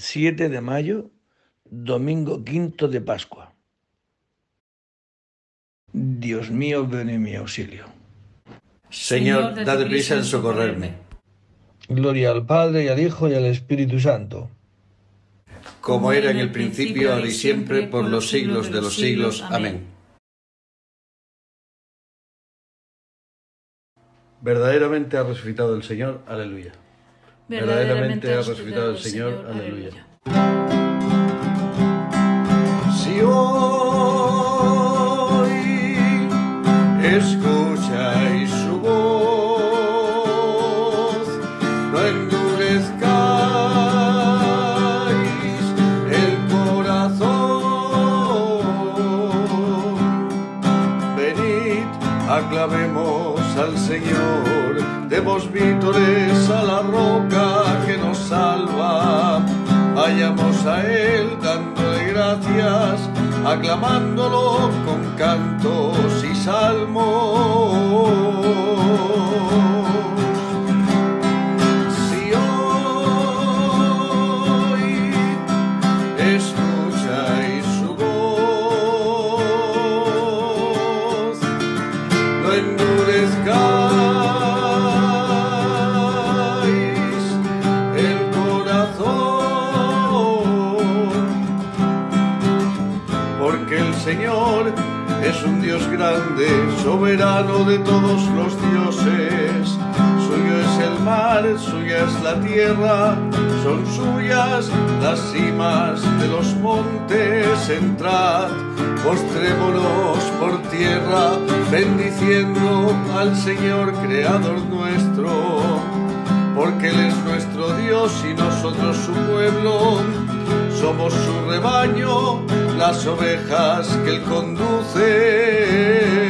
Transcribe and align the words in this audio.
7 0.00 0.48
de 0.48 0.60
mayo, 0.60 1.10
domingo 1.64 2.42
quinto 2.42 2.88
de 2.88 3.00
Pascua. 3.00 3.54
Dios 5.92 6.50
mío, 6.50 6.86
ven 6.86 7.10
en 7.10 7.22
mi 7.22 7.34
auxilio. 7.36 7.84
Señor, 8.88 9.64
date 9.64 9.86
prisa 9.86 10.16
en 10.16 10.24
socorrerme. 10.24 10.94
Gloria 11.88 12.30
al 12.30 12.46
Padre 12.46 12.84
y 12.84 12.88
al 12.88 13.00
Hijo 13.00 13.28
y 13.28 13.34
al 13.34 13.44
Espíritu 13.44 14.00
Santo. 14.00 14.50
Como 15.80 16.12
era 16.12 16.30
en 16.30 16.38
el 16.38 16.50
principio, 16.50 17.12
ahora 17.12 17.26
y 17.26 17.32
siempre, 17.32 17.86
por 17.86 18.04
los 18.04 18.30
siglos 18.30 18.70
de 18.70 18.80
los 18.80 18.94
siglos. 18.94 19.42
Amén. 19.42 19.86
Verdaderamente 24.40 25.16
ha 25.18 25.24
resucitado 25.24 25.74
el 25.74 25.82
Señor. 25.82 26.22
Aleluya. 26.26 26.72
Verdaderamente 27.50 28.32
ha 28.32 28.36
resucitado 28.36 28.92
el 28.92 28.98
Señor. 28.98 29.44
Aleluya. 29.50 29.90
Si 32.96 33.20
hoy 33.22 34.30
escucháis 37.02 38.50
su 38.50 38.78
voz, 38.78 39.66
no 41.90 41.98
endurezcáis 42.06 42.94
el 46.12 46.32
corazón. 46.54 47.50
Venid, 51.16 51.88
aclamemos 52.30 53.40
al 53.56 53.76
Señor, 53.76 54.44
demos 55.10 55.50
vítores 55.52 56.48
a 56.50 56.62
la 56.62 56.82
roca 56.82 57.64
que 57.84 57.98
nos 57.98 58.16
salva. 58.16 59.44
Vayamos 59.94 60.64
a 60.64 60.82
Él 60.86 61.36
dándole 61.42 62.04
gracias, 62.12 63.10
aclamándolo 63.44 64.70
con 64.86 65.00
cantos 65.18 66.24
y 66.24 66.34
salmos. 66.34 67.80
Soberano 96.82 97.64
de 97.64 97.78
todos 97.78 98.22
los 98.36 98.52
dioses. 98.70 99.78
Suyo 100.26 100.60
es 100.60 100.78
el 100.88 101.04
mar, 101.04 101.44
suya 101.58 102.04
es 102.04 102.22
la 102.22 102.40
tierra, 102.40 103.16
son 103.62 103.84
suyas 103.86 104.70
las 105.02 105.20
cimas 105.32 106.00
de 106.20 106.28
los 106.28 106.54
montes. 106.56 107.68
Entrad, 107.68 108.48
postrémonos 109.04 110.18
por 110.40 110.62
tierra, 110.70 111.32
bendiciendo 111.70 112.94
al 113.16 113.36
Señor, 113.36 113.92
Creador 114.06 114.60
nuestro, 114.64 115.30
porque 116.56 116.88
Él 116.88 117.00
es 117.00 117.16
nuestro 117.24 117.76
Dios 117.76 118.24
y 118.28 118.34
nosotros 118.34 118.96
su 118.96 119.12
pueblo. 119.12 120.00
Somos 120.80 121.12
su 121.12 121.50
rebaño, 121.50 122.40
las 122.80 123.06
ovejas 123.06 123.86
que 124.04 124.16
Él 124.16 124.22
conduce. 124.22 126.29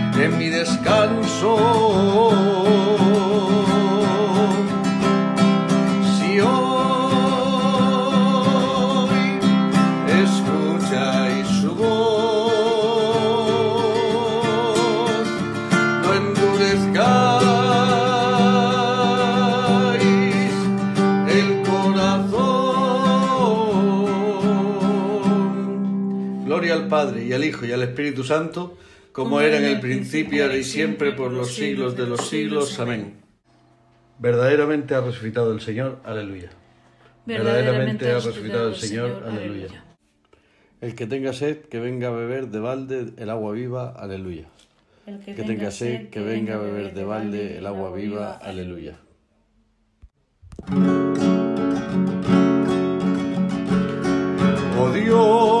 en 0.19 0.37
mi 0.37 0.49
descanso. 0.49 1.57
Si 6.17 6.39
hoy 6.39 7.79
escucháis 10.23 11.47
su 11.47 11.75
voz, 11.75 11.91
no 16.03 16.13
endurezcáis 16.13 17.31
el 21.27 21.63
corazón. 21.63 22.51
Gloria 26.45 26.73
al 26.73 26.87
Padre 26.87 27.25
y 27.25 27.33
al 27.33 27.43
Hijo 27.43 27.65
y 27.65 27.71
al 27.71 27.81
Espíritu 27.83 28.23
Santo, 28.23 28.77
como 29.11 29.41
era 29.41 29.57
en 29.57 29.65
el 29.65 29.79
principio, 29.79 30.43
ahora 30.43 30.57
y 30.57 30.63
siempre, 30.63 31.11
por 31.11 31.31
los 31.31 31.53
siglos 31.53 31.97
de 31.97 32.07
los 32.07 32.27
siglos. 32.27 32.79
Amén. 32.79 33.21
Verdaderamente 34.19 34.95
ha 34.95 35.01
resucitado 35.01 35.51
el 35.51 35.61
Señor. 35.61 35.99
Aleluya. 36.03 36.51
Verdaderamente 37.25 38.09
ha 38.11 38.15
resucitado 38.15 38.69
el 38.69 38.75
Señor. 38.75 39.23
Aleluya. 39.27 39.83
El 40.79 40.95
que 40.95 41.07
tenga 41.07 41.33
sed, 41.33 41.61
que 41.65 41.79
venga 41.79 42.07
a 42.07 42.11
beber 42.11 42.49
de 42.49 42.59
balde 42.59 43.13
el 43.17 43.29
agua 43.29 43.53
viva. 43.53 43.91
Aleluya. 43.91 44.47
El 45.05 45.19
Que 45.19 45.43
tenga 45.43 45.71
sed, 45.71 46.09
que 46.09 46.19
venga 46.19 46.55
a 46.55 46.57
beber 46.57 46.93
de 46.93 47.03
balde 47.03 47.57
el 47.57 47.65
agua 47.65 47.93
viva. 47.93 48.33
Aleluya. 48.33 48.99
Oh 54.79 54.91
Dios, 54.93 55.60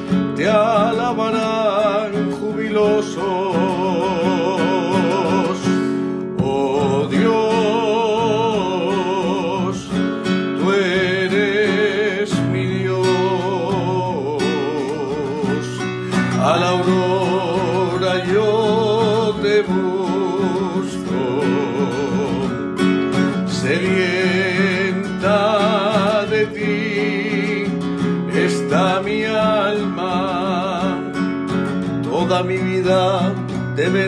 te 0.41 0.49
alabarán 0.49 2.31
jubilosos. 2.31 3.23
Oh 6.41 7.07
Dios, 7.11 7.50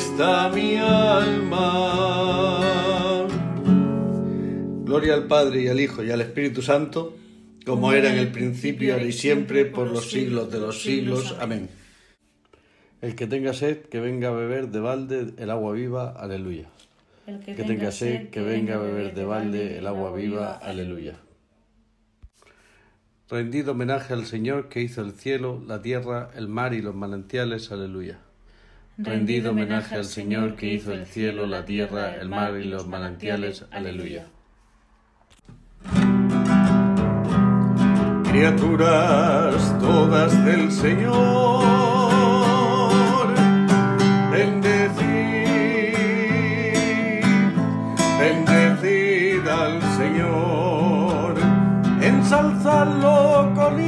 Está 0.00 0.48
mi 0.48 0.76
alma. 0.76 1.76
Gloria 4.84 5.14
al 5.14 5.26
Padre 5.26 5.62
y 5.62 5.68
al 5.68 5.78
Hijo 5.78 6.02
y 6.02 6.10
al 6.10 6.20
Espíritu 6.20 6.62
Santo, 6.62 7.14
como 7.64 7.92
era 7.92 8.10
en 8.12 8.18
el 8.18 8.32
principio, 8.32 8.94
ahora 8.94 9.04
y 9.04 9.12
siempre, 9.12 9.66
por 9.66 9.90
los 9.90 10.10
siglos 10.10 10.50
de 10.50 10.58
los 10.58 10.82
siglos. 10.82 11.36
Amén. 11.38 11.68
El 13.00 13.14
que 13.14 13.26
tenga 13.26 13.52
sed, 13.52 13.82
que 13.82 14.00
venga 14.00 14.28
a 14.28 14.32
beber 14.32 14.68
de 14.68 14.80
balde 14.80 15.34
el 15.38 15.50
agua 15.50 15.72
viva. 15.74 16.10
Aleluya. 16.10 16.68
El 17.26 17.40
Que 17.40 17.62
tenga 17.64 17.92
sed, 17.92 18.30
que 18.30 18.40
venga 18.40 18.74
a 18.76 18.78
beber 18.78 19.14
de 19.14 19.24
balde 19.24 19.78
el 19.78 19.86
agua 19.86 20.12
viva. 20.14 20.56
Aleluya. 20.56 21.16
Rendido 23.28 23.72
homenaje 23.72 24.12
al 24.12 24.26
Señor 24.26 24.68
que 24.68 24.80
hizo 24.82 25.02
el 25.02 25.12
cielo, 25.12 25.62
la 25.66 25.80
tierra, 25.80 26.30
el 26.34 26.48
mar 26.48 26.74
y 26.74 26.82
los 26.82 26.94
manantiales. 26.96 27.70
Aleluya. 27.70 28.18
Rendido 29.02 29.52
homenaje 29.52 29.94
al 29.94 30.04
Señor 30.04 30.56
que 30.56 30.74
hizo 30.74 30.92
el 30.92 31.06
cielo, 31.06 31.46
la 31.46 31.64
tierra, 31.64 32.16
el 32.16 32.28
mar 32.28 32.54
y 32.58 32.64
los 32.64 32.86
manantiales. 32.86 33.64
Aleluya. 33.70 34.26
Criaturas 38.30 39.78
todas 39.80 40.44
del 40.44 40.70
Señor, 40.70 41.14
bendecid, 44.30 45.00
bendecid 48.18 49.48
al 49.48 49.80
Señor, 49.96 51.36
ensalzadlo 52.02 53.50
con 53.54 53.80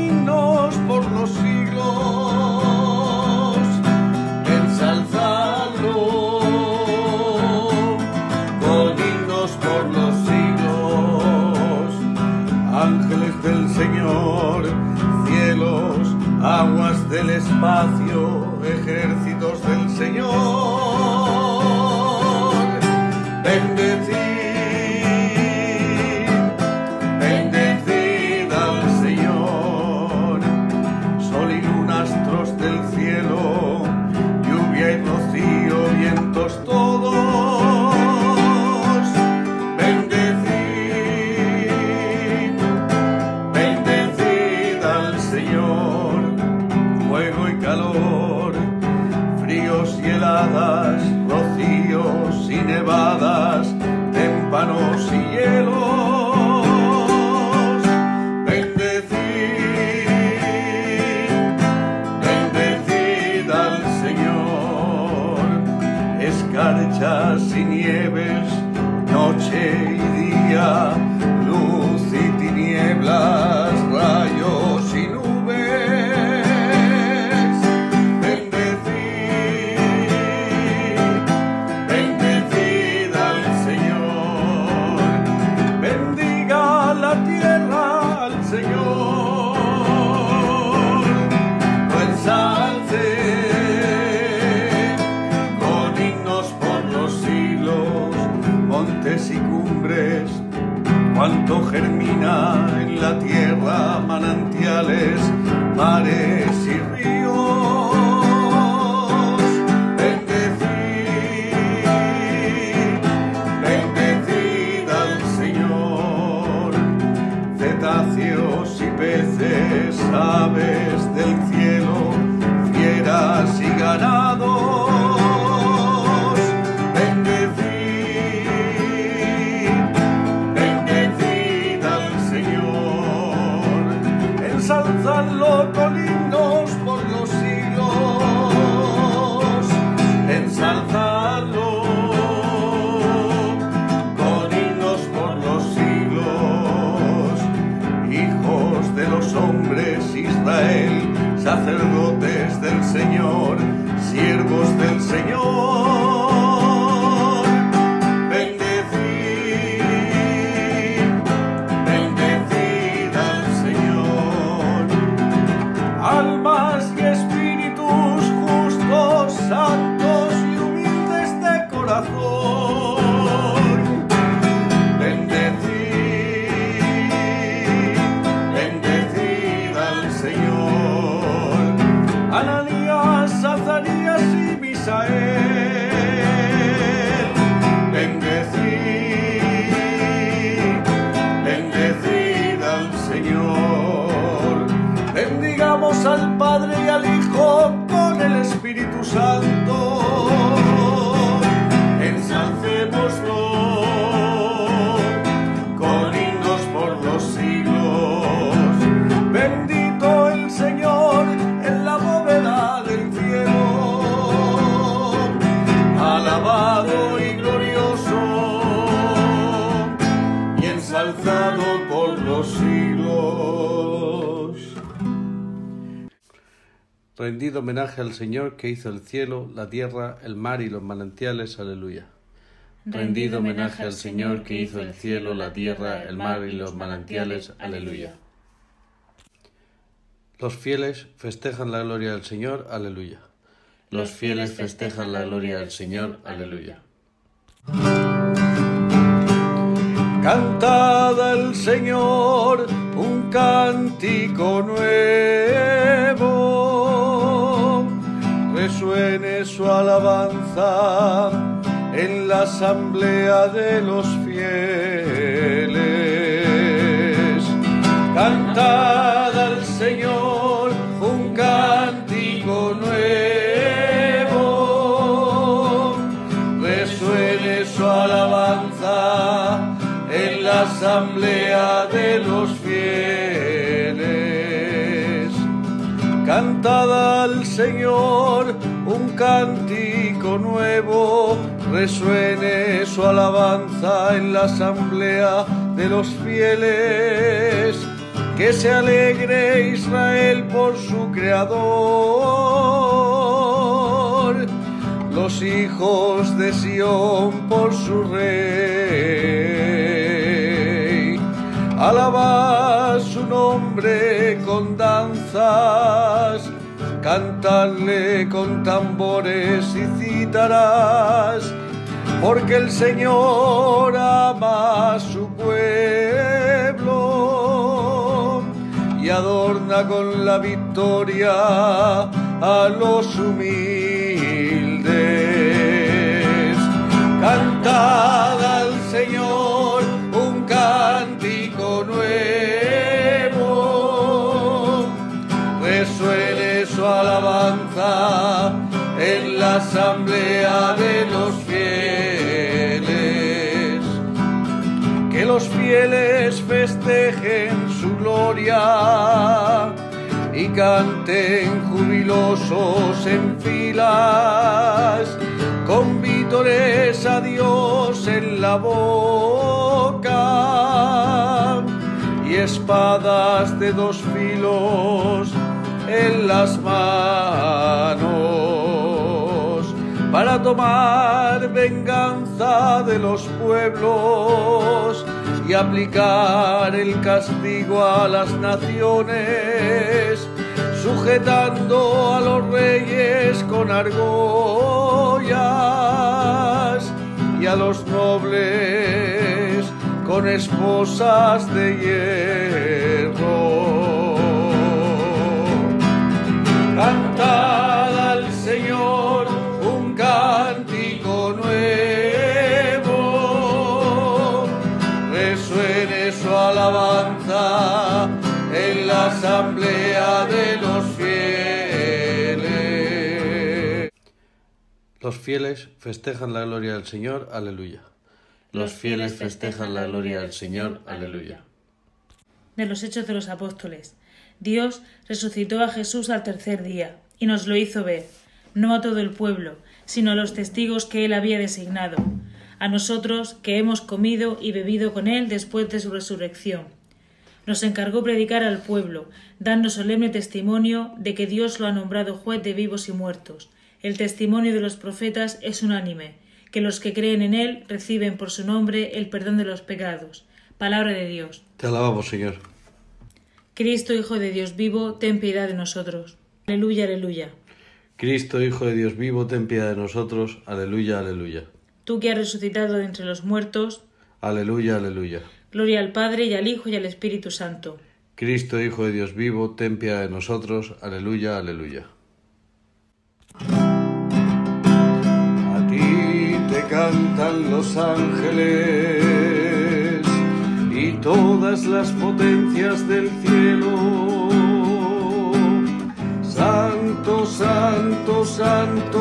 del 17.22 17.36
espacio, 17.36 18.58
ejércitos 18.64 19.62
del 19.62 19.88
Señor. 19.90 20.71
Nieves, 67.64 68.48
noche 69.10 69.96
y 69.96 70.48
día, 70.48 70.94
aves 120.12 121.14
del 121.14 121.36
cielo, 121.46 121.51
homenaje 227.72 228.02
al 228.02 228.12
Señor 228.12 228.56
que 228.56 228.68
hizo 228.68 228.90
el 228.90 229.00
cielo, 229.00 229.50
la 229.54 229.70
tierra, 229.70 230.18
el 230.22 230.36
mar 230.36 230.60
y 230.60 230.68
los 230.68 230.82
manantiales. 230.82 231.58
Aleluya. 231.58 232.04
Rendido 232.84 233.38
homenaje 233.38 233.82
al 233.82 233.94
Señor 233.94 234.42
que 234.42 234.60
hizo 234.60 234.80
el 234.80 234.92
cielo, 234.92 235.32
la 235.32 235.54
tierra, 235.54 236.02
el 236.02 236.18
mar 236.18 236.44
y 236.44 236.52
los 236.52 236.74
manantiales. 236.74 237.54
Aleluya. 237.58 238.14
Los 240.38 240.54
fieles 240.54 241.06
festejan 241.16 241.72
la 241.72 241.82
gloria 241.82 242.12
del 242.12 242.24
Señor. 242.24 242.68
Aleluya. 242.70 243.20
Los 243.90 244.10
fieles 244.10 244.52
festejan 244.52 245.10
la 245.10 245.22
gloria 245.22 245.58
del 245.58 245.70
Señor. 245.70 246.20
Aleluya. 246.26 246.82
Cantad 250.22 251.32
al 251.32 251.54
Señor 251.54 252.66
un 252.96 253.30
cántico 253.30 254.62
nuevo, 254.62 256.31
resuene 258.62 259.44
su 259.44 259.68
alabanza 259.68 261.32
en 261.92 262.28
la 262.28 262.42
asamblea 262.42 263.48
de 263.48 263.82
los 263.82 264.06
fieles. 264.24 265.72
Cantad 268.14 269.36
al 269.48 269.64
Señor 269.64 270.70
un 271.00 271.34
cántico 271.34 272.76
nuevo, 272.84 274.38
resuene 276.60 277.64
su 277.64 277.84
alabanza 277.84 278.96
en 280.08 280.44
la 280.44 280.62
asamblea 280.62 281.86
de 281.86 282.20
los 282.20 282.48
fieles. 282.50 282.61
Señor 287.54 288.56
un 288.86 289.10
cántico 289.14 290.38
nuevo, 290.38 291.36
resuene 291.70 292.86
su 292.86 293.04
alabanza 293.04 294.16
en 294.16 294.32
la 294.32 294.44
asamblea 294.44 295.44
de 295.76 295.86
los 295.86 296.08
fieles. 296.24 297.76
Que 298.38 298.54
se 298.54 298.72
alegre 298.72 299.68
Israel 299.68 300.44
por 300.44 300.78
su 300.78 301.10
creador, 301.12 301.56
los 305.12 305.42
hijos 305.42 306.38
de 306.38 306.54
Sión 306.54 307.48
por 307.50 307.74
su 307.74 308.04
rey. 308.04 309.42
Alabad 311.78 313.00
su 313.00 313.26
nombre 313.26 314.38
con 314.46 314.76
danzas, 314.76 316.48
cantadle 317.02 318.28
con 318.28 318.62
tambores 318.62 319.74
y 319.74 319.84
cítaras, 319.98 321.52
porque 322.22 322.54
el 322.56 322.70
Señor 322.70 323.96
ama 323.96 324.94
a 324.94 325.00
su 325.00 325.28
pueblo 325.34 325.62
y 329.02 329.08
adorna 329.08 329.88
con 329.88 330.24
la 330.24 330.38
victoria 330.38 331.32
a 331.32 332.68
los 332.68 333.18
humildes. 333.18 334.86
Cantad 337.20 338.40
al 338.58 338.72
Señor 338.90 339.41
su 346.82 346.88
alabanza 346.88 348.52
en 348.98 349.38
la 349.38 349.56
asamblea 349.56 350.74
de 350.74 351.06
los 351.12 351.32
fieles. 351.44 352.90
Que 355.12 355.24
los 355.24 355.44
fieles 355.48 356.42
festejen 356.42 357.70
su 357.80 357.96
gloria 357.98 359.72
y 360.34 360.48
canten 360.48 361.70
jubilosos 361.70 363.06
en 363.06 363.38
filas, 363.38 365.06
con 365.68 366.02
vítores 366.02 367.06
a 367.06 367.20
Dios 367.20 368.08
en 368.08 368.40
la 368.40 368.56
boca 368.56 370.02
y 372.28 372.34
espadas 372.34 373.56
de 373.60 373.72
dos 373.72 374.02
filos 374.14 375.31
en 376.06 376.26
las 376.26 376.58
manos 376.60 378.02
para 380.10 380.42
tomar 380.42 381.48
venganza 381.52 382.82
de 382.82 382.98
los 382.98 383.22
pueblos 383.42 385.06
y 385.48 385.54
aplicar 385.54 386.74
el 386.74 387.00
castigo 387.00 387.82
a 387.84 388.08
las 388.08 388.30
naciones, 388.32 390.28
sujetando 390.82 392.14
a 392.14 392.20
los 392.20 392.50
reyes 392.50 393.42
con 393.44 393.70
argollas 393.70 395.32
y 397.40 397.46
a 397.46 397.56
los 397.56 397.86
nobles 397.86 399.66
con 400.06 400.28
esposas 400.28 401.52
de 401.54 401.76
hierro. 401.76 402.81
Cantad 407.32 407.96
al 408.12 408.30
Señor 408.30 409.26
un 409.64 409.94
cántico 409.94 411.32
nuevo, 411.32 411.56
resuene 415.10 416.12
su 416.12 416.28
alabanza 416.28 418.10
en 418.52 418.86
la 418.86 419.06
asamblea 419.06 420.26
de 420.26 420.56
los 420.58 420.84
fieles. 420.96 421.12
Los 425.00 425.16
fieles 425.16 425.70
festejan 425.78 426.34
la 426.34 426.44
gloria 426.44 426.74
del 426.74 426.84
Señor, 426.84 427.30
aleluya. 427.32 427.80
Los 428.52 428.72
fieles 428.72 429.14
festejan 429.14 429.72
la 429.72 429.86
gloria 429.86 430.20
del 430.20 430.34
Señor, 430.34 430.82
aleluya. 430.86 431.44
de 432.56 432.66
los 432.66 432.82
Hechos 432.82 433.06
de 433.06 433.14
los 433.14 433.30
Apóstoles. 433.30 433.94
Dios 434.38 434.82
resucitó 435.08 435.62
a 435.62 435.68
Jesús 435.68 436.10
al 436.10 436.24
tercer 436.24 436.62
día 436.62 437.01
y 437.22 437.26
nos 437.26 437.46
lo 437.46 437.54
hizo 437.54 437.84
ver, 437.84 438.04
no 438.52 438.74
a 438.74 438.80
todo 438.80 438.98
el 438.98 439.10
pueblo, 439.10 439.54
sino 439.84 440.10
a 440.10 440.16
los 440.16 440.34
testigos 440.34 440.86
que 440.86 441.04
él 441.04 441.12
había 441.12 441.38
designado, 441.38 441.96
a 442.58 442.66
nosotros 442.66 443.34
que 443.44 443.58
hemos 443.58 443.80
comido 443.80 444.38
y 444.42 444.50
bebido 444.50 444.92
con 444.92 445.06
él 445.06 445.28
después 445.28 445.68
de 445.68 445.78
su 445.78 445.90
resurrección. 445.90 446.64
nos 447.46 447.62
encargó 447.62 448.02
predicar 448.02 448.42
al 448.42 448.58
pueblo, 448.58 449.08
dando 449.38 449.70
solemne 449.70 450.08
testimonio 450.08 450.94
de 450.98 451.14
que 451.14 451.28
Dios 451.28 451.60
lo 451.60 451.68
ha 451.68 451.72
nombrado 451.72 452.16
juez 452.16 452.42
de 452.42 452.54
vivos 452.54 452.88
y 452.88 452.92
muertos. 452.92 453.50
El 453.82 453.96
testimonio 453.96 454.52
de 454.52 454.60
los 454.60 454.74
profetas 454.74 455.38
es 455.42 455.62
unánime, 455.62 456.14
que 456.50 456.60
los 456.60 456.80
que 456.80 456.92
creen 456.92 457.22
en 457.22 457.34
Él 457.34 457.64
reciben 457.68 458.16
por 458.16 458.32
su 458.32 458.44
nombre 458.44 458.98
el 458.98 459.08
perdón 459.08 459.36
de 459.36 459.44
los 459.44 459.60
pecados. 459.60 460.24
Palabra 460.58 460.90
de 460.90 461.06
Dios. 461.06 461.44
Te 461.56 461.68
alabamos, 461.68 462.08
Señor. 462.08 462.34
Cristo, 463.54 463.94
Hijo 463.94 464.18
de 464.18 464.32
Dios 464.32 464.56
vivo, 464.56 464.94
ten 464.94 465.20
piedad 465.20 465.46
de 465.46 465.54
nosotros. 465.54 466.16
Aleluya, 466.52 466.84
aleluya. 466.84 467.30
Cristo, 467.96 468.42
Hijo 468.42 468.66
de 468.66 468.74
Dios 468.74 468.98
vivo, 468.98 469.26
ten 469.26 469.46
piedad 469.46 469.70
de 469.70 469.76
nosotros. 469.76 470.42
Aleluya, 470.44 470.98
aleluya. 470.98 471.44
Tú 471.84 471.98
que 471.98 472.10
has 472.10 472.18
resucitado 472.18 472.74
de 472.74 472.84
entre 472.84 473.06
los 473.06 473.24
muertos, 473.24 473.84
Aleluya, 474.20 474.76
aleluya. 474.76 475.20
gloria 475.50 475.80
al 475.80 475.92
Padre 475.92 476.26
y 476.26 476.34
al 476.34 476.46
Hijo 476.46 476.68
y 476.68 476.76
al 476.76 476.84
Espíritu 476.84 477.30
Santo. 477.30 477.78
Cristo, 478.16 478.60
Hijo 478.60 478.84
de 478.84 478.92
Dios 478.92 479.14
vivo, 479.14 479.52
ten 479.54 479.78
piedad 479.78 480.02
de 480.02 480.10
nosotros. 480.10 480.74
Aleluya, 480.82 481.38
aleluya. 481.38 481.86
A 485.56 485.66
ti 485.70 486.36
te 486.52 486.62
cantan 486.68 487.50
los 487.50 487.78
ángeles 487.78 489.02
y 490.70 490.92
todas 491.00 491.64
las 491.64 491.90
potencias 491.92 492.86
del 492.86 493.08
cielo. 493.24 494.31
Santo, 496.92 497.24
santo, 497.24 498.24
santo. 498.24 499.00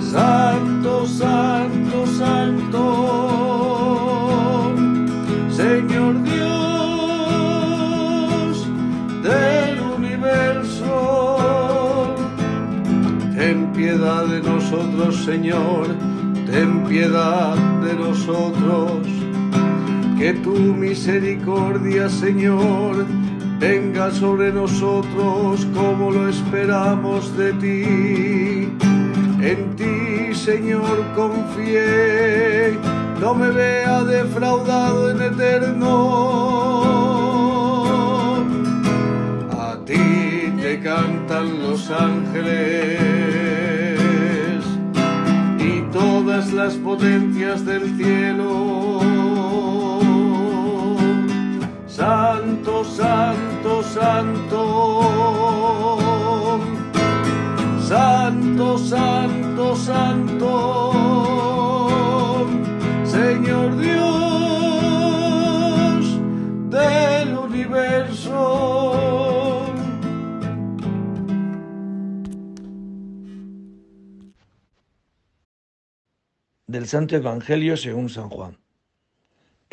Santo, 0.00 1.06
santo, 1.06 2.06
santo. 2.18 2.82
Señor 5.48 6.22
Dios 6.24 6.42
del 9.22 9.80
universo. 9.96 10.96
Ten 13.36 13.72
piedad 13.72 14.26
de 14.26 14.40
nosotros, 14.42 15.24
Señor, 15.24 15.86
ten 16.50 16.82
piedad 16.84 17.54
de 17.80 17.94
nosotros. 17.94 19.06
Que 20.18 20.34
tu 20.34 20.56
misericordia, 20.56 22.08
Señor, 22.08 23.06
venga 23.58 24.10
sobre 24.10 24.52
nosotros 24.52 25.66
como 25.74 26.10
lo 26.10 26.28
esperamos 26.28 27.34
de 27.36 27.52
ti. 27.54 28.68
En 29.42 29.74
ti, 29.76 30.34
Señor, 30.34 31.04
confié, 31.14 32.78
no 33.20 33.34
me 33.34 33.50
vea 33.50 34.02
defraudado 34.04 35.10
en 35.10 35.22
eterno. 35.22 36.84
A 39.50 39.76
ti 39.84 40.52
te 40.60 40.80
cantan 40.80 41.62
los 41.62 41.90
ángeles 41.90 43.08
y 45.58 45.80
todas 45.92 46.52
las 46.52 46.74
potencias 46.74 47.64
del 47.64 47.96
cielo. 47.96 48.94
Santo, 51.94 52.82
santo, 52.84 53.80
santo. 53.84 54.90
Santo, 57.86 58.78
santo, 58.78 59.76
santo. 59.76 60.50
Señor 63.04 63.76
Dios 63.78 64.18
del 66.68 67.38
universo. 67.38 68.42
Del 76.66 76.88
Santo 76.88 77.14
Evangelio 77.14 77.76
según 77.76 78.08
San 78.08 78.28
Juan. 78.30 78.63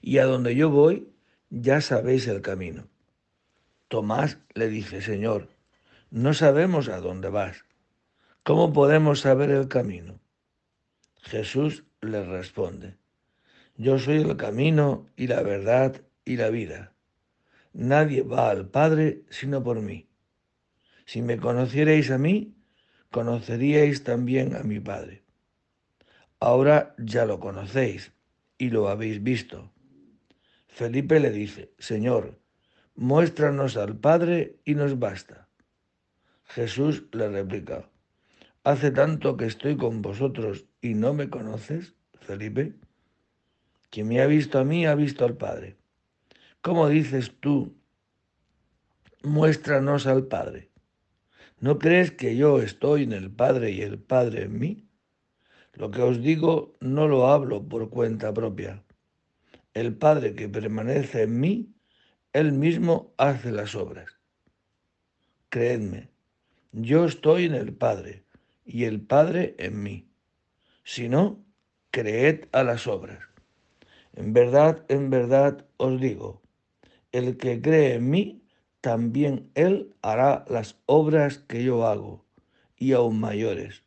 Y 0.00 0.18
a 0.18 0.24
donde 0.24 0.54
yo 0.54 0.70
voy, 0.70 1.08
ya 1.50 1.80
sabéis 1.80 2.26
el 2.28 2.42
camino. 2.42 2.88
Tomás 3.88 4.38
le 4.54 4.68
dice, 4.68 5.02
Señor, 5.02 5.48
no 6.10 6.34
sabemos 6.34 6.88
a 6.88 7.00
dónde 7.00 7.28
vas. 7.28 7.64
¿Cómo 8.42 8.72
podemos 8.72 9.20
saber 9.20 9.50
el 9.50 9.68
camino? 9.68 10.20
Jesús 11.22 11.84
le 12.00 12.24
responde, 12.24 12.96
Yo 13.76 13.98
soy 13.98 14.18
el 14.22 14.36
camino 14.36 15.06
y 15.16 15.26
la 15.26 15.42
verdad 15.42 16.00
y 16.24 16.36
la 16.36 16.50
vida. 16.50 16.92
Nadie 17.72 18.22
va 18.22 18.50
al 18.50 18.68
Padre 18.68 19.24
sino 19.30 19.62
por 19.62 19.80
mí. 19.80 20.08
Si 21.04 21.22
me 21.22 21.38
conocierais 21.38 22.10
a 22.10 22.18
mí, 22.18 22.54
conoceríais 23.10 24.04
también 24.04 24.54
a 24.54 24.62
mi 24.62 24.80
Padre. 24.80 25.24
Ahora 26.38 26.94
ya 26.98 27.26
lo 27.26 27.40
conocéis 27.40 28.12
y 28.60 28.68
lo 28.68 28.90
habéis 28.90 29.22
visto. 29.22 29.72
Felipe 30.68 31.18
le 31.18 31.30
dice, 31.30 31.72
Señor, 31.78 32.38
muéstranos 32.94 33.78
al 33.78 33.96
Padre 33.96 34.60
y 34.66 34.74
nos 34.74 34.98
basta. 34.98 35.48
Jesús 36.44 37.04
le 37.12 37.28
replica, 37.30 37.88
¿hace 38.62 38.90
tanto 38.90 39.38
que 39.38 39.46
estoy 39.46 39.78
con 39.78 40.02
vosotros 40.02 40.66
y 40.82 40.92
no 40.92 41.14
me 41.14 41.30
conoces, 41.30 41.94
Felipe? 42.20 42.74
Quien 43.88 44.08
me 44.08 44.20
ha 44.20 44.26
visto 44.26 44.58
a 44.58 44.64
mí 44.64 44.84
ha 44.84 44.94
visto 44.94 45.24
al 45.24 45.38
Padre. 45.38 45.78
¿Cómo 46.60 46.86
dices 46.88 47.32
tú, 47.40 47.74
muéstranos 49.22 50.06
al 50.06 50.26
Padre? 50.26 50.70
¿No 51.60 51.78
crees 51.78 52.10
que 52.10 52.36
yo 52.36 52.60
estoy 52.60 53.04
en 53.04 53.12
el 53.12 53.30
Padre 53.30 53.70
y 53.70 53.80
el 53.80 53.98
Padre 53.98 54.42
en 54.42 54.58
mí? 54.58 54.89
Lo 55.74 55.90
que 55.90 56.02
os 56.02 56.20
digo 56.20 56.74
no 56.80 57.08
lo 57.08 57.28
hablo 57.28 57.68
por 57.68 57.90
cuenta 57.90 58.32
propia. 58.34 58.82
El 59.72 59.96
Padre 59.96 60.34
que 60.34 60.48
permanece 60.48 61.22
en 61.22 61.40
mí, 61.40 61.74
Él 62.32 62.52
mismo 62.52 63.14
hace 63.16 63.52
las 63.52 63.74
obras. 63.74 64.18
Creedme, 65.48 66.08
yo 66.72 67.04
estoy 67.04 67.44
en 67.44 67.54
el 67.54 67.72
Padre 67.72 68.24
y 68.64 68.84
el 68.84 69.00
Padre 69.00 69.54
en 69.58 69.82
mí. 69.82 70.08
Si 70.84 71.08
no, 71.08 71.44
creed 71.90 72.46
a 72.52 72.62
las 72.62 72.86
obras. 72.86 73.20
En 74.14 74.32
verdad, 74.32 74.84
en 74.88 75.10
verdad 75.10 75.66
os 75.76 76.00
digo, 76.00 76.42
el 77.12 77.36
que 77.36 77.60
cree 77.60 77.94
en 77.94 78.10
mí, 78.10 78.42
también 78.80 79.50
él 79.54 79.94
hará 80.02 80.44
las 80.48 80.80
obras 80.86 81.38
que 81.38 81.62
yo 81.62 81.86
hago, 81.86 82.24
y 82.76 82.92
aún 82.92 83.20
mayores, 83.20 83.84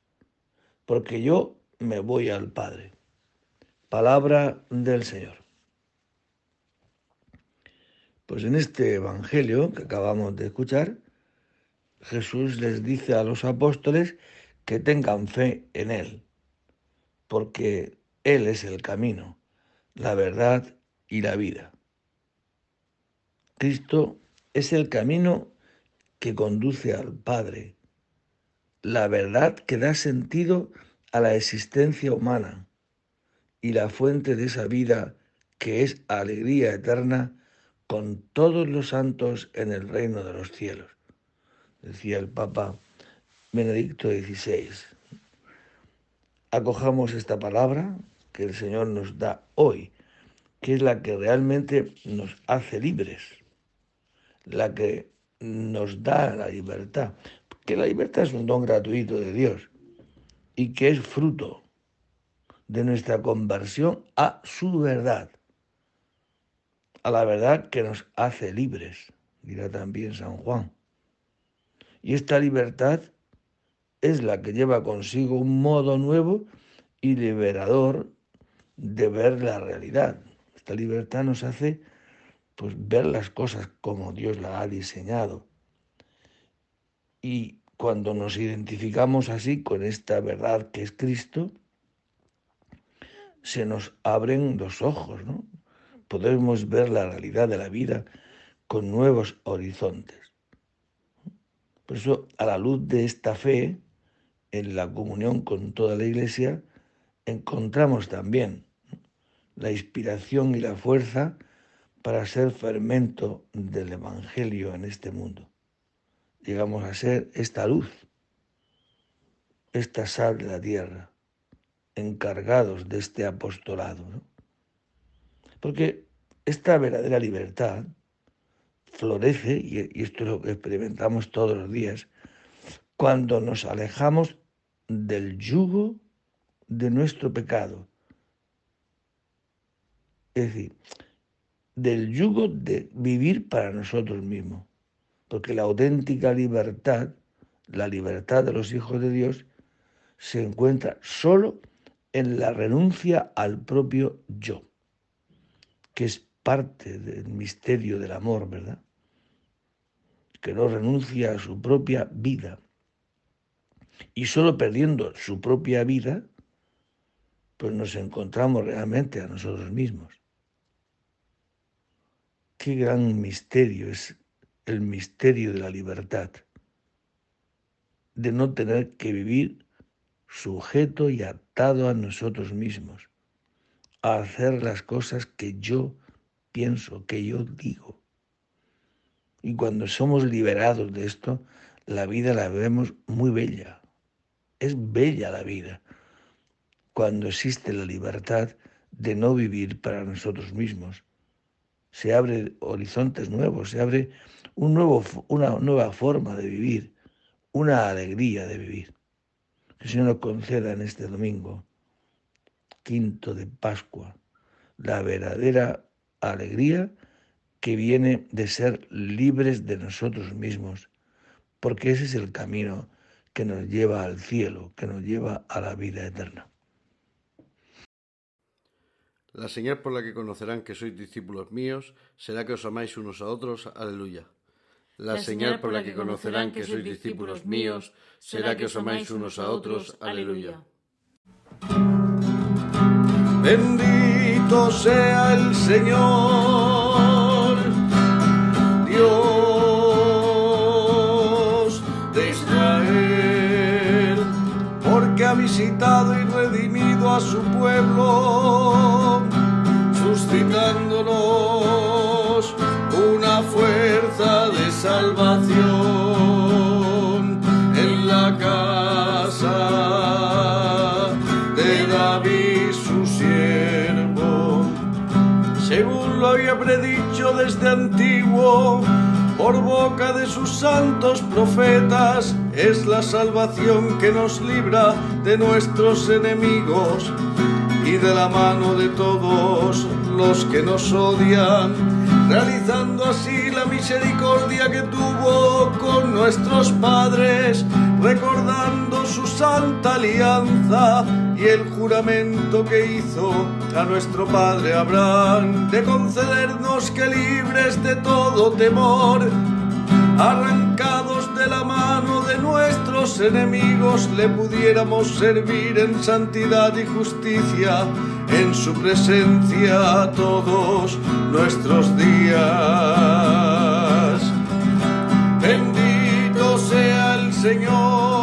porque 0.86 1.22
yo 1.22 1.58
me 1.84 2.00
voy 2.00 2.30
al 2.30 2.52
Padre. 2.52 2.94
Palabra 3.90 4.64
del 4.70 5.04
Señor. 5.04 5.44
Pues 8.26 8.44
en 8.46 8.56
este 8.56 8.96
Evangelio 8.96 9.72
que 9.72 9.84
acabamos 9.84 10.36
de 10.36 10.48
escuchar, 10.48 10.98
Jesús 12.02 12.60
les 12.60 12.84
dice 12.84 13.14
a 13.14 13.24
los 13.24 13.44
apóstoles 13.44 14.16
que 14.66 14.80
tengan 14.80 15.28
fe 15.28 15.68
en 15.74 15.92
Él, 15.92 16.24
porque 17.28 17.98
Él 18.24 18.48
es 18.48 18.64
el 18.64 18.82
camino, 18.82 19.38
la 19.94 20.16
verdad 20.16 20.76
y 21.08 21.22
la 21.22 21.36
vida. 21.36 21.72
Cristo 23.58 24.18
es 24.54 24.74
el 24.74 24.90
camino 24.90 25.52
que 26.20 26.34
conduce 26.34 26.94
al 26.94 27.14
Padre, 27.14 27.76
la 28.82 29.08
verdad 29.08 29.56
que 29.56 29.78
da 29.78 29.94
sentido 29.94 30.72
a 30.74 30.93
la 31.20 31.36
existencia 31.36 32.12
humana 32.14 32.66
y 33.62 33.74
la 33.74 33.90
fuente 33.90 34.36
de 34.36 34.46
esa 34.46 34.68
vida 34.68 35.16
que 35.58 35.84
es 35.84 36.02
alegría 36.08 36.74
eterna 36.74 37.32
con 37.88 38.24
todos 38.34 38.68
los 38.68 38.90
santos 38.90 39.50
en 39.54 39.72
el 39.72 39.88
reino 39.88 40.24
de 40.24 40.34
los 40.34 40.52
cielos 40.52 40.94
decía 41.84 42.18
el 42.18 42.30
Papa 42.30 42.80
Benedicto 43.52 44.10
XVI. 44.10 44.70
Acojamos 46.50 47.14
esta 47.14 47.38
palabra 47.38 47.98
que 48.32 48.46
el 48.46 48.56
Señor 48.56 48.88
nos 48.88 49.20
da 49.20 49.44
hoy 49.56 49.92
que 50.62 50.74
es 50.74 50.82
la 50.82 51.02
que 51.02 51.18
realmente 51.18 51.94
nos 52.06 52.38
hace 52.48 52.80
libres, 52.80 53.22
la 54.46 54.74
que 54.74 55.10
nos 55.42 56.04
da 56.04 56.34
la 56.34 56.48
libertad, 56.48 57.12
que 57.66 57.76
la 57.76 57.86
libertad 57.86 58.24
es 58.24 58.32
un 58.32 58.46
don 58.46 58.66
gratuito 58.66 59.20
de 59.20 59.34
Dios 59.34 59.70
y 60.56 60.74
que 60.74 60.90
es 60.90 61.00
fruto 61.00 61.64
de 62.68 62.84
nuestra 62.84 63.22
conversión 63.22 64.04
a 64.16 64.42
su 64.44 64.80
verdad, 64.80 65.30
a 67.04 67.12
la 67.12 67.26
verdad 67.26 67.70
que 67.70 67.84
nos 67.84 68.06
hace 68.16 68.54
libres, 68.54 69.12
dirá 69.42 69.70
también 69.70 70.14
San 70.14 70.38
Juan. 70.38 70.72
Y 72.02 72.14
esta 72.14 72.40
libertad 72.40 73.02
es 74.02 74.22
la 74.22 74.42
que 74.42 74.54
lleva 74.54 74.84
consigo 74.84 75.38
un 75.38 75.62
modo 75.62 75.98
nuevo 75.98 76.46
y 77.00 77.16
liberador 77.16 78.12
de 78.78 79.08
ver 79.08 79.42
la 79.42 79.60
realidad. 79.60 80.22
Esta 80.56 80.76
libertad 80.76 81.24
nos 81.24 81.44
hace 81.44 81.82
pues 82.56 82.76
ver 82.78 83.06
las 83.06 83.30
cosas 83.30 83.70
como 83.82 84.12
Dios 84.12 84.40
las 84.40 84.62
ha 84.62 84.68
diseñado. 84.68 85.48
Y 87.22 87.63
cuando 87.78 88.14
nos 88.14 88.38
identificamos 88.38 89.30
así 89.30 89.64
con 89.64 89.84
esta 89.84 90.20
verdad 90.20 90.72
que 90.72 90.84
es 90.84 90.92
Cristo, 90.92 91.52
se 93.42 93.66
nos 93.66 93.94
abren 94.04 94.58
los 94.58 94.82
ojos, 94.82 95.24
¿no? 95.26 95.44
Podemos 96.08 96.70
ver 96.70 96.90
la 96.90 97.10
realidad 97.10 97.48
de 97.50 97.58
la 97.58 97.70
vida 97.70 98.06
con 98.68 98.90
nuevos 98.92 99.38
horizontes. 99.44 100.18
Por 101.86 101.98
eso, 101.98 102.28
a 102.38 102.46
la 102.46 102.58
luz 102.58 102.88
de 102.88 103.04
esta 103.04 103.36
fe, 103.36 103.80
en 104.52 104.76
la 104.76 104.92
comunión 104.92 105.42
con 105.42 105.74
toda 105.74 105.96
la 105.96 106.06
Iglesia, 106.06 106.62
encontramos 107.26 108.08
también 108.08 108.66
la 109.56 109.72
inspiración 109.72 110.56
y 110.56 110.60
la 110.60 110.76
fuerza 110.76 111.38
para 112.02 112.26
ser 112.26 112.52
fermento 112.52 113.46
del 113.54 113.94
Evangelio 113.94 114.74
en 114.76 114.86
este 114.86 115.12
mundo. 115.12 115.53
Llegamos 116.46 116.84
a 116.84 116.94
ser 116.94 117.30
esta 117.34 117.68
luz, 117.68 117.90
esta 119.72 120.06
sal 120.06 120.38
de 120.38 120.46
la 120.46 120.60
tierra, 120.60 121.10
encargados 121.96 122.90
de 122.90 123.00
este 123.00 123.26
apostolado. 123.26 124.04
Porque 125.62 126.06
esta 126.46 126.78
verdadera 126.78 127.20
libertad 127.20 127.86
florece, 128.92 129.58
y 129.58 130.02
esto 130.02 130.24
es 130.24 130.30
lo 130.30 130.42
que 130.42 130.52
experimentamos 130.52 131.32
todos 131.32 131.58
los 131.58 131.72
días, 131.72 132.08
cuando 132.98 133.40
nos 133.40 133.64
alejamos 133.64 134.38
del 134.90 135.38
yugo 135.38 135.96
de 136.68 136.90
nuestro 136.90 137.32
pecado. 137.32 137.88
Es 140.36 140.54
decir, 140.54 140.74
del 141.76 142.12
yugo 142.14 142.50
de 142.50 142.90
vivir 142.94 143.48
para 143.48 143.72
nosotros 143.72 144.22
mismos. 144.24 144.73
Porque 145.34 145.56
la 145.56 145.64
auténtica 145.64 146.32
libertad, 146.32 147.16
la 147.66 147.88
libertad 147.88 148.44
de 148.44 148.54
los 148.54 148.72
hijos 148.72 149.02
de 149.02 149.10
Dios, 149.10 149.48
se 150.20 150.44
encuentra 150.44 151.00
solo 151.02 151.60
en 152.12 152.38
la 152.38 152.54
renuncia 152.54 153.32
al 153.36 153.60
propio 153.60 154.22
yo, 154.28 154.62
que 155.96 156.06
es 156.06 156.20
parte 156.44 157.00
del 157.00 157.30
misterio 157.30 157.98
del 157.98 158.12
amor, 158.12 158.48
¿verdad? 158.48 158.80
Que 160.40 160.54
no 160.54 160.68
renuncia 160.68 161.32
a 161.32 161.40
su 161.40 161.60
propia 161.60 162.08
vida. 162.12 162.60
Y 164.14 164.28
solo 164.28 164.56
perdiendo 164.56 165.16
su 165.16 165.42
propia 165.42 165.84
vida, 165.84 166.24
pues 167.58 167.74
nos 167.74 167.96
encontramos 167.96 168.66
realmente 168.66 169.20
a 169.20 169.26
nosotros 169.26 169.72
mismos. 169.72 170.14
Qué 172.56 172.76
gran 172.76 173.20
misterio 173.20 173.90
es 173.90 174.16
el 174.66 174.82
misterio 174.82 175.54
de 175.54 175.60
la 175.60 175.70
libertad, 175.70 176.32
de 178.16 178.32
no 178.32 178.54
tener 178.54 178.92
que 178.96 179.12
vivir 179.12 179.66
sujeto 180.28 181.10
y 181.10 181.24
atado 181.24 181.90
a 181.90 181.94
nosotros 181.94 182.54
mismos, 182.54 183.10
a 184.02 184.16
hacer 184.16 184.64
las 184.64 184.84
cosas 184.84 185.26
que 185.26 185.60
yo 185.60 185.96
pienso, 186.52 187.06
que 187.06 187.26
yo 187.26 187.44
digo. 187.44 188.00
Y 189.42 189.56
cuando 189.56 189.88
somos 189.88 190.24
liberados 190.24 190.94
de 190.94 191.06
esto, 191.06 191.46
la 191.86 192.06
vida 192.06 192.34
la 192.34 192.48
vemos 192.48 192.94
muy 193.08 193.32
bella. 193.32 193.82
Es 194.60 194.76
bella 194.78 195.30
la 195.32 195.44
vida 195.44 195.82
cuando 196.94 197.28
existe 197.28 197.74
la 197.74 197.86
libertad 197.86 198.56
de 198.92 199.16
no 199.16 199.34
vivir 199.34 199.82
para 199.82 200.04
nosotros 200.04 200.54
mismos. 200.54 201.04
Se 201.92 202.14
abren 202.14 202.56
horizontes 202.60 203.30
nuevos, 203.30 203.72
se 203.72 203.82
abre 203.82 204.12
un 204.56 204.74
nuevo, 204.74 205.04
una 205.28 205.52
nueva 205.60 205.92
forma 205.92 206.36
de 206.36 206.48
vivir, 206.48 206.94
una 207.52 207.90
alegría 207.90 208.46
de 208.48 208.58
vivir. 208.58 208.94
Que 209.78 209.86
el 209.86 209.90
Señor 209.90 210.08
nos 210.08 210.18
conceda 210.18 210.74
en 210.74 210.82
este 210.82 211.08
domingo, 211.08 211.64
quinto 212.84 213.34
de 213.34 213.48
Pascua, 213.48 214.16
la 214.78 215.02
verdadera 215.02 215.86
alegría 216.22 216.92
que 217.60 217.76
viene 217.76 218.28
de 218.32 218.48
ser 218.48 218.88
libres 218.92 219.66
de 219.66 219.78
nosotros 219.78 220.34
mismos, 220.34 220.90
porque 221.60 221.92
ese 221.92 222.06
es 222.06 222.16
el 222.16 222.32
camino 222.32 222.90
que 223.32 223.46
nos 223.46 223.68
lleva 223.68 224.04
al 224.04 224.20
cielo, 224.20 224.74
que 224.76 224.86
nos 224.86 225.02
lleva 225.02 225.46
a 225.48 225.62
la 225.62 225.76
vida 225.76 226.06
eterna. 226.06 226.50
La 229.34 229.48
señal 229.48 229.82
por 229.82 229.94
la 229.94 230.04
que 230.04 230.14
conocerán 230.14 230.62
que 230.62 230.76
sois 230.76 230.94
discípulos 230.94 231.52
míos 231.52 231.96
será 232.18 232.46
que 232.46 232.54
os 232.54 232.66
amáis 232.70 232.98
unos 232.98 233.18
a 233.22 233.26
otros. 233.26 233.66
Aleluya. 233.74 234.30
La, 234.98 235.18
señal 235.18 235.60
por 235.60 235.74
la 235.74 235.84
que 235.84 235.94
conocerán 235.94 236.52
que 236.52 236.64
sois 236.64 236.84
discípulos 236.84 237.46
míos 237.46 237.94
será 238.20 238.56
que 238.56 238.66
os 238.70 238.76
amáis 238.78 239.10
unos 239.10 239.40
a 239.40 239.50
otros. 239.50 239.98
Aleluya. 240.00 240.62
Bendito 243.42 244.72
sea 244.72 245.34
el 245.34 245.56
Señor, 245.56 247.58
Dios 248.88 249.34
de 252.14 252.30
Israel, 252.30 254.20
porque 254.84 255.26
ha 255.26 255.34
visitado 255.34 256.14
y 256.14 256.24
redimido 256.24 257.10
a 257.10 257.20
su 257.20 257.42
pueblo 257.58 259.24
suscitándonos 260.04 261.23
de 264.24 264.72
salvación 264.72 265.60
en 267.76 268.08
la 268.08 268.38
casa 268.38 269.60
de 271.58 271.88
David 271.88 272.72
su 272.72 273.06
siervo, 273.06 274.66
según 275.68 276.22
lo 276.22 276.28
había 276.28 276.58
predicho 276.58 277.34
desde 277.34 277.68
antiguo. 277.70 278.82
Por 279.38 279.62
boca 279.62 280.14
de 280.14 280.26
sus 280.26 280.50
santos 280.50 281.22
profetas 281.22 282.34
es 282.54 282.86
la 282.86 283.02
salvación 283.02 283.98
que 284.00 284.14
nos 284.14 284.40
libra 284.40 284.96
de 285.26 285.38
nuestros 285.38 286.08
enemigos 286.10 287.12
y 287.86 287.98
de 287.98 288.16
la 288.16 288.30
mano 288.30 288.76
de 288.76 288.88
todos 288.90 289.86
los 290.16 290.46
que 290.46 290.62
nos 290.62 290.94
odian, 290.94 291.74
realizando 292.30 293.06
así 293.06 293.52
la 293.52 293.66
misericordia 293.66 294.70
que 294.70 294.82
tuvo 294.84 295.72
con 295.80 296.14
nuestros 296.14 296.72
padres, 296.74 297.66
recordando 298.02 299.06
su 299.06 299.26
santa 299.28 299.96
alianza 299.96 301.06
y 301.36 301.46
el 301.46 301.70
juramento 301.72 302.64
que 302.66 302.98
hizo 302.98 303.32
a 303.76 303.84
nuestro 303.84 304.26
padre 304.26 304.74
Abraham 304.74 305.70
de 305.70 305.84
concedernos 305.84 306.92
que 306.92 307.06
libres 307.06 307.82
de 307.84 307.96
todo 307.98 308.52
temor, 308.52 309.22
arrancados 310.18 311.34
de 311.36 311.48
la 311.48 311.64
mano 311.64 312.22
de 312.22 312.38
nuestros 312.38 313.20
enemigos, 313.20 314.10
le 314.16 314.30
pudiéramos 314.30 315.08
servir 315.16 315.78
en 315.80 316.04
santidad 316.04 316.76
y 316.78 316.86
justicia 316.86 317.86
en 318.40 318.54
su 318.54 318.74
presencia 318.74 320.12
todos 320.16 320.98
nuestros 321.32 321.96
días. 321.98 322.42
Bendito 325.42 326.58
sea 326.58 327.16
el 327.16 327.34
Señor, 327.34 328.23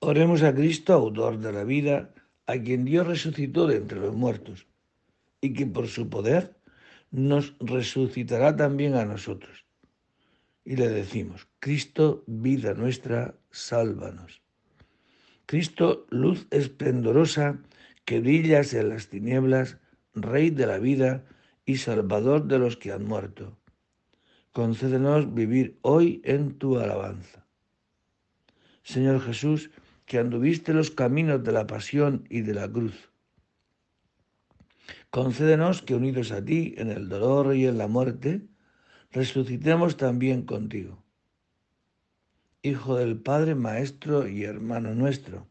Oremos 0.02 0.44
a 0.44 0.56
Cristo, 0.56 0.94
autor 0.94 1.40
de 1.40 1.52
la 1.52 1.66
vida, 1.66 2.14
a 2.48 2.58
quien 2.58 2.86
Dios 2.86 3.06
resucitó 3.06 3.68
de 3.68 3.76
entre 3.78 4.00
los 4.00 4.16
muertos, 4.16 4.66
y 5.42 5.54
que 5.54 5.66
por 5.66 5.88
su 5.88 6.10
poder 6.10 6.56
nos 7.12 7.56
resucitará 7.60 8.56
también 8.56 8.96
a 8.96 9.04
nosotros. 9.04 9.66
Y 10.64 10.78
le 10.78 10.88
decimos, 10.88 11.48
Cristo, 11.60 12.24
vida 12.28 12.74
nuestra, 12.74 13.36
sálvanos. 13.52 14.42
Cristo, 15.46 16.06
luz 16.10 16.48
esplendorosa 16.52 17.60
que 18.06 18.22
brillas 18.22 18.74
en 18.74 18.90
las 18.90 19.08
tinieblas, 19.08 19.78
Rey 20.14 20.50
de 20.50 20.66
la 20.66 20.80
vida 20.80 21.26
y 21.66 21.78
Salvador 21.78 22.46
de 22.46 22.58
los 22.58 22.78
que 22.78 22.92
han 22.92 23.06
muerto. 23.06 23.58
Concédenos 24.54 25.34
vivir 25.34 25.78
hoy 25.82 26.22
en 26.24 26.58
tu 26.58 26.80
alabanza. 26.80 27.46
Señor 28.84 29.22
Jesús, 29.22 29.70
que 30.10 30.18
anduviste 30.18 30.74
los 30.74 30.90
caminos 30.90 31.44
de 31.44 31.52
la 31.52 31.68
pasión 31.68 32.26
y 32.32 32.42
de 32.42 32.56
la 32.56 32.68
cruz. 32.68 33.12
Concédenos 35.12 35.84
que 35.84 35.94
unidos 35.94 36.32
a 36.32 36.44
ti 36.44 36.74
en 36.78 36.90
el 36.90 37.10
dolor 37.10 37.56
y 37.56 37.68
en 37.68 37.78
la 37.78 37.88
muerte, 37.88 38.42
resucitemos 39.12 39.98
también 39.98 40.46
contigo 40.46 41.04
Hijo 42.64 42.98
del 42.98 43.20
Padre, 43.20 43.54
Maestro 43.54 44.28
y 44.28 44.46
hermano 44.46 44.96
nuestro, 44.96 45.48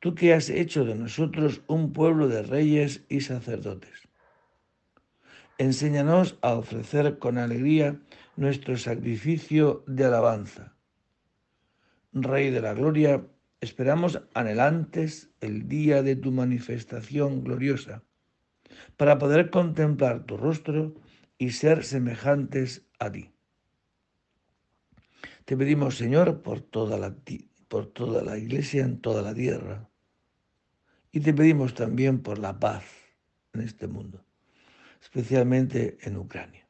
tú 0.00 0.14
que 0.14 0.32
has 0.32 0.48
hecho 0.48 0.86
de 0.86 0.94
nosotros 0.94 1.60
un 1.66 1.92
pueblo 1.92 2.26
de 2.26 2.42
reyes 2.42 3.04
y 3.10 3.20
sacerdotes. 3.20 4.08
Enséñanos 5.58 6.38
a 6.40 6.54
ofrecer 6.54 7.18
con 7.18 7.36
alegría 7.36 8.00
nuestro 8.36 8.78
sacrificio 8.78 9.84
de 9.86 10.06
alabanza. 10.06 10.74
Rey 12.14 12.50
de 12.50 12.62
la 12.62 12.72
Gloria, 12.72 13.24
esperamos 13.64 14.22
anhelantes 14.34 15.30
el 15.40 15.68
día 15.68 16.02
de 16.02 16.16
tu 16.16 16.30
manifestación 16.30 17.42
gloriosa, 17.42 18.04
para 18.96 19.18
poder 19.18 19.50
contemplar 19.50 20.24
tu 20.24 20.36
rostro 20.36 20.94
y 21.38 21.50
ser 21.50 21.84
semejantes 21.84 22.86
a 22.98 23.10
ti. 23.10 23.30
Te 25.44 25.56
pedimos, 25.56 25.96
Señor, 25.96 26.42
por 26.42 26.60
toda 26.60 26.98
la, 26.98 27.16
por 27.68 27.86
toda 27.86 28.22
la 28.22 28.38
iglesia 28.38 28.84
en 28.84 29.00
toda 29.00 29.22
la 29.22 29.34
tierra. 29.34 29.88
Y 31.12 31.20
te 31.20 31.32
pedimos 31.32 31.74
también 31.74 32.22
por 32.22 32.38
la 32.38 32.58
paz 32.58 32.84
en 33.52 33.60
este 33.62 33.86
mundo, 33.86 34.24
especialmente 35.00 35.98
en 36.02 36.16
Ucrania. 36.16 36.68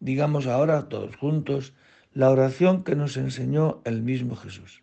Digamos 0.00 0.46
ahora 0.46 0.88
todos 0.88 1.16
juntos 1.16 1.74
la 2.12 2.30
oración 2.30 2.84
que 2.84 2.96
nos 2.96 3.16
enseñó 3.16 3.82
el 3.84 4.02
mismo 4.02 4.36
Jesús. 4.36 4.82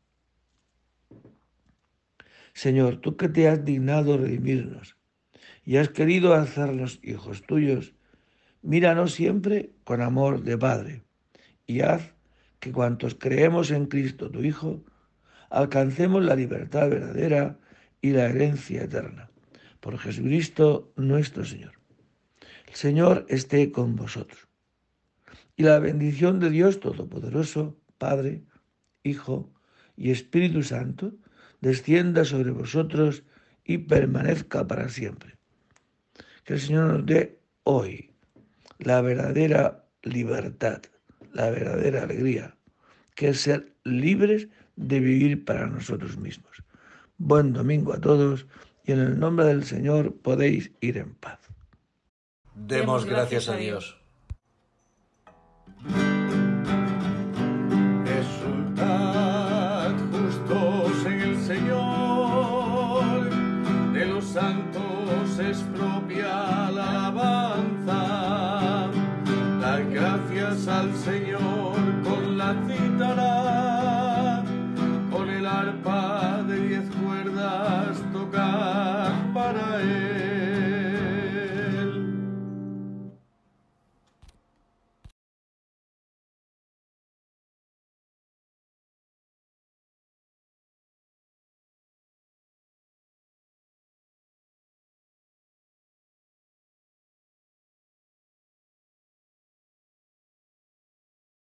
Señor, 2.53 2.97
tú 2.97 3.17
que 3.17 3.29
te 3.29 3.47
has 3.47 3.63
dignado 3.63 4.17
redimirnos 4.17 4.97
y 5.65 5.77
has 5.77 5.89
querido 5.89 6.33
hacernos 6.33 6.99
hijos 7.03 7.43
tuyos, 7.43 7.93
míranos 8.61 9.13
siempre 9.13 9.71
con 9.83 10.01
amor 10.01 10.43
de 10.43 10.57
Padre 10.57 11.03
y 11.65 11.81
haz 11.81 12.13
que 12.59 12.71
cuantos 12.71 13.15
creemos 13.15 13.71
en 13.71 13.85
Cristo, 13.87 14.29
tu 14.29 14.43
Hijo, 14.43 14.83
alcancemos 15.49 16.23
la 16.23 16.35
libertad 16.35 16.89
verdadera 16.89 17.59
y 18.01 18.11
la 18.11 18.25
herencia 18.25 18.83
eterna. 18.83 19.29
Por 19.79 19.97
Jesucristo 19.97 20.91
nuestro 20.95 21.43
Señor. 21.43 21.73
El 22.67 22.75
Señor 22.75 23.25
esté 23.29 23.71
con 23.71 23.95
vosotros. 23.95 24.47
Y 25.55 25.63
la 25.63 25.79
bendición 25.79 26.39
de 26.39 26.49
Dios 26.49 26.79
Todopoderoso, 26.79 27.77
Padre, 27.97 28.43
Hijo 29.03 29.51
y 29.97 30.11
Espíritu 30.11 30.63
Santo, 30.63 31.13
descienda 31.61 32.25
sobre 32.25 32.51
vosotros 32.51 33.23
y 33.63 33.77
permanezca 33.77 34.67
para 34.67 34.89
siempre. 34.89 35.37
Que 36.43 36.53
el 36.53 36.59
Señor 36.59 36.87
nos 36.87 37.05
dé 37.05 37.39
hoy 37.63 38.11
la 38.79 39.01
verdadera 39.01 39.85
libertad, 40.03 40.81
la 41.31 41.49
verdadera 41.51 42.03
alegría, 42.03 42.55
que 43.15 43.29
es 43.29 43.41
ser 43.41 43.73
libres 43.83 44.49
de 44.75 44.99
vivir 44.99 45.45
para 45.45 45.67
nosotros 45.67 46.17
mismos. 46.17 46.63
Buen 47.17 47.53
domingo 47.53 47.93
a 47.93 48.01
todos 48.01 48.47
y 48.83 48.93
en 48.93 48.99
el 48.99 49.19
nombre 49.19 49.45
del 49.45 49.63
Señor 49.63 50.15
podéis 50.21 50.71
ir 50.81 50.97
en 50.97 51.13
paz. 51.13 51.39
Demos 52.55 53.05
gracias 53.05 53.47
a 53.47 53.55
Dios. 53.55 53.97